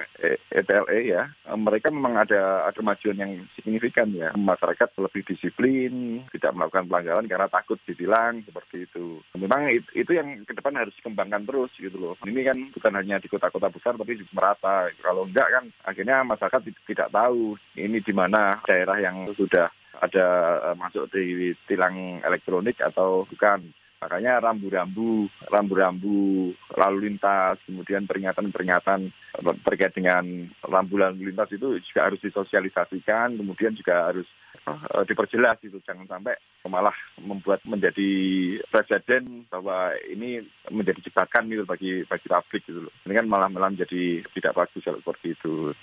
ETLE 0.55 0.87
e 0.87 1.11
ya, 1.11 1.27
mereka 1.59 1.91
memang 1.91 2.15
ada 2.15 2.63
ada 2.63 2.79
kemajuan 2.79 3.19
yang 3.19 3.33
signifikan 3.59 4.15
ya. 4.15 4.31
Masyarakat 4.31 4.95
lebih 5.03 5.27
disiplin, 5.27 6.23
tidak 6.31 6.55
melakukan 6.55 6.87
pelanggaran 6.87 7.27
karena 7.27 7.51
takut 7.51 7.75
ditilang 7.83 8.39
seperti 8.47 8.87
itu. 8.87 9.19
Memang 9.35 9.67
itu 9.75 10.11
yang 10.15 10.47
ke 10.47 10.55
depan 10.55 10.79
harus 10.79 10.95
dikembangkan 10.95 11.43
terus 11.43 11.75
gitu 11.75 11.99
loh. 11.99 12.15
Ini 12.23 12.39
kan 12.47 12.57
bukan 12.71 12.93
hanya 12.95 13.19
di 13.19 13.27
kota-kota 13.27 13.67
besar 13.67 13.99
tapi 13.99 14.15
merata. 14.31 14.87
Kalau 15.03 15.27
enggak 15.27 15.51
kan 15.51 15.65
akhirnya 15.83 16.23
masyarakat 16.23 16.71
tidak 16.87 17.11
tahu 17.11 17.59
ini 17.75 17.99
di 17.99 18.13
mana 18.15 18.63
daerah 18.63 18.95
yang 18.95 19.27
sudah 19.35 19.67
ada 19.99 20.27
eh, 20.71 20.75
masuk 20.79 21.11
di 21.11 21.51
tilang 21.67 22.23
elektronik 22.23 22.79
atau 22.79 23.27
bukan. 23.27 23.59
Makanya 23.97 24.37
rambu-rambu, 24.37 25.25
rambu-rambu 25.49 26.53
lalu 26.77 26.97
lintas, 27.09 27.57
kemudian 27.65 28.05
peringatan-peringatan 28.05 29.09
terkait 29.65 29.97
dengan 29.97 30.21
rambu 30.61 31.01
lalu 31.01 31.33
lintas 31.33 31.49
itu 31.49 31.81
juga 31.81 32.05
harus 32.05 32.21
disosialisasikan, 32.21 33.33
kemudian 33.41 33.73
juga 33.73 34.13
harus 34.13 34.29
uh, 34.69 35.01
diperjelas 35.01 35.57
itu 35.65 35.81
jangan 35.81 36.05
sampai 36.05 36.37
malah 36.69 36.93
membuat 37.17 37.65
menjadi 37.65 38.11
presiden 38.69 39.49
bahwa 39.49 39.95
ini 40.05 40.45
menjadi 40.69 41.01
jebakan 41.09 41.49
gitu 41.49 41.65
bagi 41.65 42.05
bagi 42.05 42.27
publik 42.29 42.63
gitu 42.69 42.85
loh. 42.85 42.93
Ini 43.09 43.17
kan 43.17 43.25
malah 43.25 43.49
malah 43.49 43.73
menjadi 43.73 44.21
tidak 44.37 44.53
bagus 44.61 44.85
kalau 44.85 45.01
seperti 45.01 45.33
itu. 45.33 45.73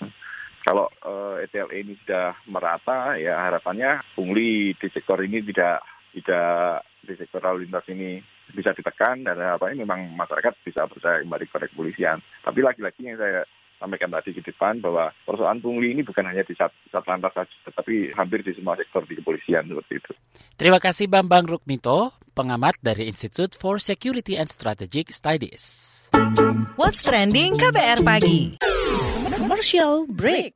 Kalau 0.65 0.89
uh, 1.05 1.37
eh, 1.37 1.45
ETL 1.45 1.69
ini 1.77 1.93
sudah 2.01 2.33
merata, 2.49 3.19
ya 3.21 3.37
harapannya 3.37 4.01
pungli 4.17 4.73
di 4.73 4.87
sektor 4.89 5.21
ini 5.21 5.45
tidak 5.45 5.83
tidak 6.15 6.87
di 7.05 7.13
sektor 7.19 7.43
lalu 7.43 7.67
lintas 7.67 7.85
ini 7.91 8.23
bisa 8.55 8.71
ditekan 8.71 9.27
dan 9.27 9.37
apa 9.37 9.69
ini 9.69 9.83
memang 9.83 10.15
masyarakat 10.15 10.53
bisa 10.63 10.87
percaya 10.87 11.21
kembali 11.21 11.45
kepada 11.51 11.67
kepolisian. 11.69 12.17
Tapi 12.41 12.59
lagi-lagi 12.63 13.01
yang 13.03 13.19
saya 13.19 13.43
sampaikan 13.75 14.09
tadi 14.09 14.31
di 14.31 14.41
depan 14.41 14.79
bahwa 14.79 15.11
persoalan 15.27 15.59
pungli 15.59 15.91
ini 15.91 16.01
bukan 16.01 16.23
hanya 16.25 16.47
di 16.47 16.55
satu 16.55 16.73
lantas 17.05 17.35
saja, 17.35 17.55
tetapi 17.67 18.15
hampir 18.15 18.41
di 18.41 18.55
semua 18.55 18.79
sektor 18.79 19.03
di 19.03 19.19
kepolisian 19.19 19.67
seperti 19.67 19.93
itu. 19.99 20.11
Terima 20.55 20.79
kasih 20.79 21.11
Bambang 21.11 21.45
Rukmito, 21.45 22.15
pengamat 22.31 22.79
dari 22.79 23.11
Institute 23.11 23.53
for 23.59 23.77
Security 23.77 24.39
and 24.39 24.47
Strategic 24.47 25.11
Studies. 25.11 25.91
What's 26.79 27.03
trending 27.03 27.59
KBR 27.59 28.07
pagi? 28.07 28.55
Commercial 29.35 30.07
break. 30.07 30.55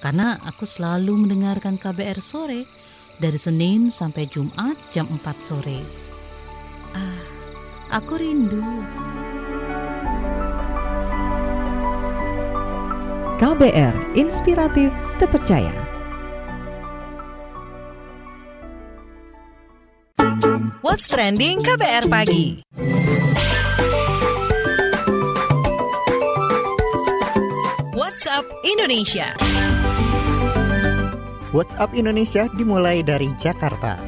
karena 0.00 0.40
aku 0.42 0.64
selalu 0.64 1.28
mendengarkan 1.28 1.76
KBR 1.76 2.18
sore 2.24 2.64
dari 3.20 3.36
Senin 3.36 3.92
sampai 3.92 4.24
Jumat 4.26 4.74
jam 4.90 5.06
4 5.12 5.20
sore. 5.44 5.80
Ah, 6.96 7.22
aku 8.00 8.16
rindu. 8.16 8.64
KBR 13.40 14.20
Inspiratif 14.20 14.92
Terpercaya. 15.16 15.72
What's 20.80 21.08
trending 21.08 21.64
KBR 21.64 22.04
pagi? 22.12 22.60
WhatsApp 27.96 28.44
Indonesia. 28.64 29.49
WhatsApp 31.50 31.90
Indonesia 31.98 32.46
dimulai 32.54 33.02
dari 33.02 33.30
Jakarta. 33.34 33.98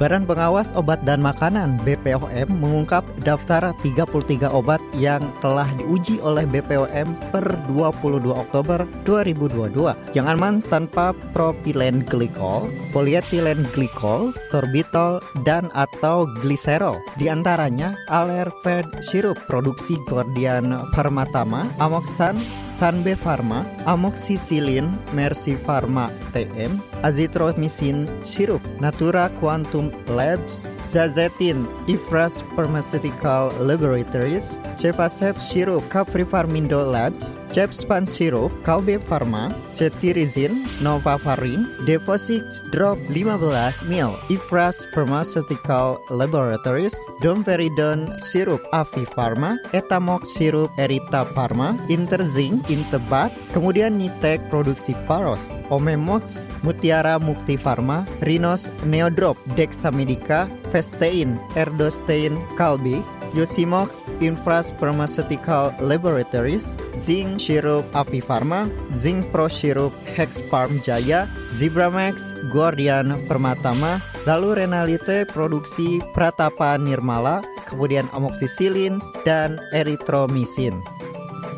Badan 0.00 0.24
Pengawas 0.26 0.72
Obat 0.74 1.04
dan 1.06 1.22
Makanan 1.22 1.78
BPOM 1.86 2.48
mengungkap 2.58 3.06
daftar 3.22 3.70
33 3.84 4.50
obat 4.50 4.82
yang 4.96 5.20
telah 5.38 5.68
diuji 5.78 6.18
oleh 6.18 6.42
BPOM 6.48 7.14
per 7.30 7.44
22 7.70 8.24
Oktober 8.32 8.82
2022 9.06 9.94
yang 10.16 10.26
aman 10.26 10.58
tanpa 10.64 11.14
propilen 11.36 12.02
glikol, 12.08 12.66
polietilen 12.90 13.62
glikol, 13.70 14.34
sorbitol, 14.50 15.22
dan 15.46 15.70
atau 15.76 16.26
gliserol. 16.40 16.98
Di 17.20 17.30
antaranya 17.30 17.94
Alerfed 18.10 19.06
sirup 19.06 19.38
produksi 19.46 20.00
Gordian 20.08 20.72
Permatama, 20.96 21.68
Amoxan, 21.78 22.34
Sanbe 22.72 23.16
Pharma, 23.16 23.66
Amoxicillin, 23.84 24.88
Mercy 25.12 25.56
Pharma 25.56 26.08
TM, 26.32 26.80
Azithromycin 27.02 28.08
Sirup, 28.24 28.62
Natura 28.80 29.28
Quantum 29.40 29.90
Labs, 30.08 30.66
Zazetin, 30.82 31.66
Ifras 31.86 32.42
Pharmaceutical 32.56 33.52
Laboratories, 33.60 34.56
Cepasep 34.80 35.36
Sirup, 35.36 35.84
Capri 35.90 36.24
Farmindo 36.24 36.80
Labs, 36.90 37.36
Cepspan 37.52 38.08
Sirup, 38.08 38.48
Kalbe 38.64 38.96
Pharma, 38.96 39.52
Cetirizin, 39.76 40.64
Nova 40.80 41.20
Farin, 41.20 41.68
Deposix 41.84 42.64
Drop 42.72 42.96
15 43.12 43.84
ml, 43.92 44.16
Ifras 44.32 44.88
Pharmaceutical 44.96 46.00
Laboratories, 46.08 46.96
Domperidone 47.20 48.08
Sirup, 48.24 48.64
Avi 48.72 49.04
Pharma, 49.04 49.60
Etamox 49.76 50.32
Sirup, 50.32 50.72
Erita 50.80 51.28
Pharma, 51.36 51.76
Interzing, 51.92 52.64
Intebat, 52.72 53.28
kemudian 53.52 54.00
Nitek 54.00 54.48
Produksi 54.48 54.96
Paros, 55.04 55.52
Omemox, 55.68 56.48
Mutiara 56.64 57.20
Mukti 57.20 57.60
Pharma, 57.60 58.08
Rinos 58.24 58.72
Neodrop, 58.88 59.36
Dexamedica, 59.52 60.48
Festein, 60.72 61.36
Erdostein, 61.52 62.32
Kalbi, 62.56 63.04
Yosimox, 63.32 64.04
Infras 64.20 64.72
Pharmaceutical 64.76 65.72
Laboratories, 65.80 66.76
Zinc 66.96 67.40
Syrup 67.40 67.84
Pharma, 68.22 68.68
Zinc 68.92 69.32
Pro 69.32 69.48
Syrup 69.48 69.92
Hexparm 70.12 70.80
Jaya, 70.84 71.24
Zibramax, 71.52 72.36
Guardian 72.52 73.16
Permatama, 73.26 73.98
lalu 74.28 74.62
Renalite 74.64 75.24
Produksi 75.28 76.04
Pratapa 76.12 76.76
Nirmala, 76.76 77.40
kemudian 77.64 78.06
Amoxicillin, 78.12 79.00
dan 79.24 79.56
Erythromycin. 79.72 80.91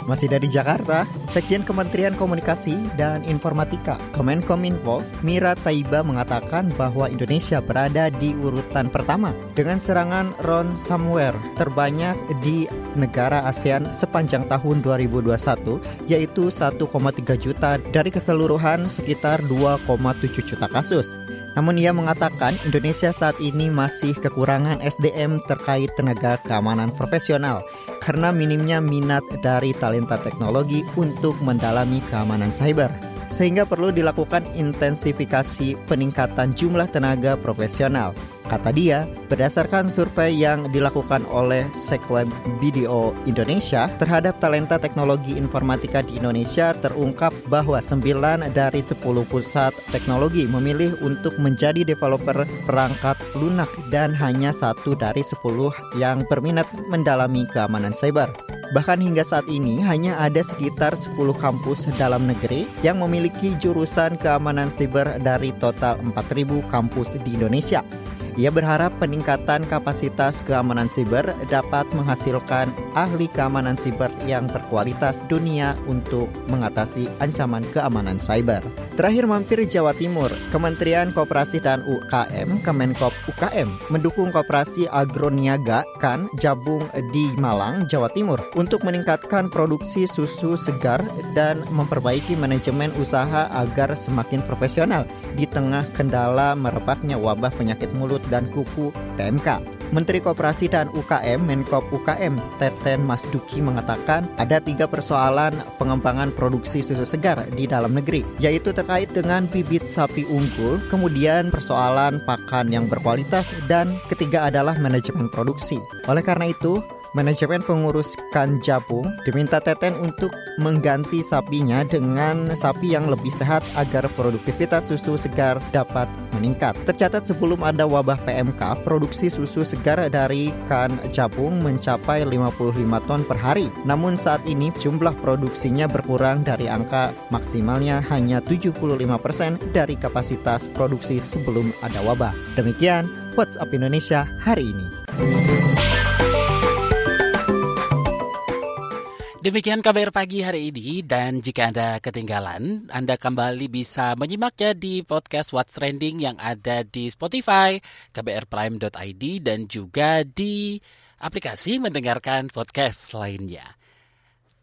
Masih 0.05 0.29
dari 0.29 0.53
Jakarta, 0.53 1.09
Sekjen 1.33 1.65
Kementerian 1.65 2.13
Komunikasi 2.13 2.77
dan 3.01 3.25
Informatika 3.25 3.97
Kemenkominfo, 4.13 5.01
Mira 5.25 5.57
Taiba 5.57 6.05
mengatakan 6.05 6.69
bahwa 6.77 7.09
Indonesia 7.09 7.65
berada 7.65 8.13
di 8.13 8.37
urutan 8.37 8.93
pertama 8.93 9.33
dengan 9.57 9.81
serangan 9.81 10.37
ransomware 10.45 11.37
terbanyak 11.57 12.17
di 12.45 12.69
negara 12.95 13.49
ASEAN 13.49 13.97
sepanjang 13.97 14.45
tahun 14.45 14.85
2021 14.85 15.81
yaitu 16.05 16.53
1,3 16.53 16.85
juta 17.41 17.81
dari 17.91 18.11
keseluruhan 18.13 18.87
sekitar 18.93 19.41
2,7 19.49 19.89
juta 20.45 20.69
kasus. 20.69 21.09
Namun 21.55 21.79
ia 21.79 21.95
mengatakan 21.95 22.59
Indonesia 22.67 23.15
saat 23.15 23.39
ini 23.39 23.71
masih 23.71 24.13
kekurangan 24.19 24.83
SDM 24.83 25.39
terkait 25.47 25.95
tenaga 25.95 26.35
keamanan 26.43 26.91
profesional 26.91 27.63
karena 28.05 28.29
minimnya 28.29 28.85
minat 28.85 29.25
dari 29.41 29.73
talenta 29.73 30.21
teknologi 30.21 30.85
untuk 31.01 31.33
mendalami 31.41 32.05
keamanan 32.13 32.53
cyber. 32.53 33.14
Sehingga 33.35 33.67
perlu 33.67 33.91
dilakukan 33.91 34.47
intensifikasi 34.55 35.75
peningkatan 35.91 36.55
jumlah 36.55 36.87
tenaga 36.87 37.35
profesional. 37.35 38.15
Kata 38.45 38.71
dia, 38.71 39.09
berdasarkan 39.33 39.89
survei 39.91 40.37
yang 40.37 40.69
dilakukan 40.71 41.25
oleh 41.33 41.65
Seklab 41.73 42.29
BDO 42.63 43.17
Indonesia 43.25 43.91
terhadap 43.97 44.37
talenta 44.39 44.77
teknologi 44.77 45.35
informatika 45.35 46.05
di 46.05 46.21
Indonesia 46.21 46.77
terungkap 46.77 47.33
bahwa 47.51 47.81
9 47.81 48.53
dari 48.53 48.85
10 48.85 49.01
pusat 49.27 49.73
teknologi 49.91 50.45
memilih 50.45 50.95
untuk 51.01 51.35
menjadi 51.41 51.83
developer 51.83 52.45
perangkat 52.69 53.17
lunak 53.35 53.73
dan 53.89 54.13
hanya 54.13 54.55
satu 54.55 54.95
dari 54.95 55.25
10 55.27 55.43
yang 55.99 56.23
berminat 56.29 56.69
mendalami 56.93 57.49
keamanan 57.51 57.97
cyber. 57.97 58.54
Bahkan 58.73 59.03
hingga 59.05 59.27
saat 59.27 59.45
ini 59.51 59.85
hanya 59.85 60.17
ada 60.17 60.41
sekitar 60.41 60.97
10 60.97 61.19
kampus 61.37 61.91
dalam 62.01 62.25
negeri 62.25 62.65
yang 62.81 63.03
memiliki 63.05 63.53
jurusan 63.61 64.17
keamanan 64.17 64.73
siber 64.73 65.21
dari 65.21 65.53
total 65.61 66.01
4.000 66.01 66.65
kampus 66.73 67.13
di 67.21 67.37
Indonesia. 67.37 67.85
Ia 68.35 68.51
berharap 68.51 68.91
peningkatan 68.99 69.63
kapasitas 69.71 70.43
keamanan 70.43 70.91
siber 70.91 71.23
dapat 71.47 71.87
menghasilkan 71.95 72.67
ahli 72.99 73.31
keamanan 73.31 73.79
siber 73.79 74.11
yang 74.27 74.51
berkualitas 74.51 75.23
dunia 75.31 75.79
untuk 75.87 76.27
mengatasi 76.51 77.07
ancaman 77.23 77.63
keamanan 77.71 78.19
cyber. 78.19 78.59
Terakhir 78.99 79.31
mampir 79.31 79.63
Jawa 79.71 79.95
Timur, 79.95 80.35
Kementerian 80.51 81.15
Koperasi 81.15 81.63
dan 81.63 81.87
UKM, 81.87 82.59
Kemenkop 82.67 83.15
UKM, 83.31 83.71
mendukung 83.95 84.35
koperasi 84.35 84.91
agroniaga 84.91 85.87
kan 86.03 86.27
Jabung 86.43 86.83
di 87.15 87.31
Malang, 87.39 87.87
Jawa 87.87 88.11
Timur 88.11 88.43
untuk 88.59 88.83
meningkatkan 88.83 89.47
produksi 89.47 90.11
susu 90.11 90.59
segar 90.59 91.07
dan 91.39 91.63
memperbaiki 91.71 92.35
manajemen 92.35 92.91
usaha 92.99 93.47
agar 93.63 93.95
semakin 93.95 94.43
profesional 94.43 95.07
di 95.39 95.47
tengah 95.47 95.87
kendala 95.95 96.59
merebaknya 96.59 97.15
wabah 97.15 97.55
penyakit 97.55 97.95
mulut 97.95 98.24
dan 98.29 98.49
kuku 98.53 98.91
PMK. 99.17 99.75
Menteri 99.95 100.19
Koperasi 100.19 100.67
dan 100.67 100.91
UKM 100.91 101.39
Menkop 101.45 101.87
UKM 101.95 102.35
Teten 102.59 103.07
Mas 103.07 103.23
Duki 103.31 103.63
mengatakan 103.63 104.27
ada 104.43 104.59
tiga 104.59 104.91
persoalan 104.91 105.55
pengembangan 105.79 106.35
produksi 106.35 106.83
susu 106.83 107.07
segar 107.07 107.39
di 107.55 107.69
dalam 107.69 107.95
negeri, 107.95 108.27
yaitu 108.43 108.75
terkait 108.75 109.13
dengan 109.15 109.47
bibit 109.47 109.87
sapi 109.87 110.27
unggul, 110.27 110.83
kemudian 110.89 111.53
persoalan 111.53 112.19
pakan 112.27 112.75
yang 112.75 112.91
berkualitas, 112.91 113.53
dan 113.71 113.95
ketiga 114.11 114.51
adalah 114.51 114.75
manajemen 114.83 115.31
produksi. 115.31 115.79
Oleh 116.11 116.27
karena 116.27 116.51
itu, 116.51 116.83
manajemen 117.15 117.63
pengurus 117.63 118.19
Kanjapung 118.35 119.07
diminta 119.23 119.63
Teten 119.63 119.95
untuk 120.03 120.35
mengganti 120.59 121.23
sapinya 121.23 121.87
dengan 121.87 122.53
sapi 122.53 122.93
yang 122.93 123.09
lebih 123.09 123.31
sehat 123.31 123.63
agar 123.79 124.11
produktivitas 124.19 124.91
susu 124.91 125.15
segar 125.15 125.63
dapat 125.71 126.11
meningkat. 126.35 126.75
Tercatat 126.85 127.25
sebelum 127.25 127.63
ada 127.63 127.87
wabah 127.87 128.19
PMK, 128.27 128.83
produksi 128.83 129.31
susu 129.31 129.63
segar 129.63 130.03
dari 130.11 130.51
Kanjapung 130.67 131.63
mencapai 131.63 132.27
55 132.27 133.09
ton 133.09 133.23
per 133.23 133.39
hari. 133.39 133.71
Namun 133.87 134.19
saat 134.19 134.43
ini 134.45 134.75
jumlah 134.83 135.15
produksinya 135.23 135.87
berkurang 135.87 136.43
dari 136.43 136.67
angka 136.67 137.15
maksimalnya 137.31 138.03
hanya 138.11 138.43
75% 138.43 138.75
dari 139.71 139.95
kapasitas 139.95 140.67
produksi 140.75 141.23
sebelum 141.23 141.71
ada 141.87 142.03
wabah. 142.03 142.35
Demikian 142.59 143.07
WhatsApp 143.39 143.71
Indonesia 143.71 144.27
hari 144.43 144.75
ini. 144.75 144.87
Demikian 149.45 149.85
kabar 149.85 150.09
pagi 150.09 150.41
hari 150.41 150.73
ini 150.73 151.05
dan 151.05 151.45
jika 151.45 151.69
Anda 151.69 152.01
ketinggalan, 152.01 152.89
Anda 152.89 153.21
kembali 153.21 153.69
bisa 153.69 154.17
menyimaknya 154.17 154.73
di 154.73 155.05
podcast 155.05 155.53
What's 155.53 155.77
Trending 155.77 156.25
yang 156.25 156.41
ada 156.41 156.81
di 156.81 157.13
Spotify, 157.13 157.77
kbrprime.id 158.17 159.25
dan 159.45 159.69
juga 159.69 160.25
di 160.25 160.81
aplikasi 161.21 161.77
mendengarkan 161.77 162.49
podcast 162.49 163.13
lainnya. 163.13 163.77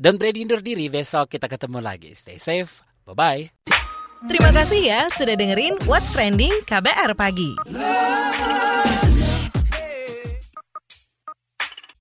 Dan 0.02 0.17
Brady 0.17 0.50
undur 0.50 0.65
diri, 0.65 0.89
besok 0.89 1.38
kita 1.38 1.46
ketemu 1.46 1.78
lagi. 1.78 2.17
Stay 2.17 2.41
safe, 2.41 2.82
bye-bye. 3.06 3.70
Terima 4.34 4.50
kasih 4.50 4.82
ya 4.82 5.06
sudah 5.13 5.38
dengerin 5.38 5.78
What's 5.86 6.10
Trending 6.10 6.65
KBR 6.65 7.13
Pagi. 7.13 7.54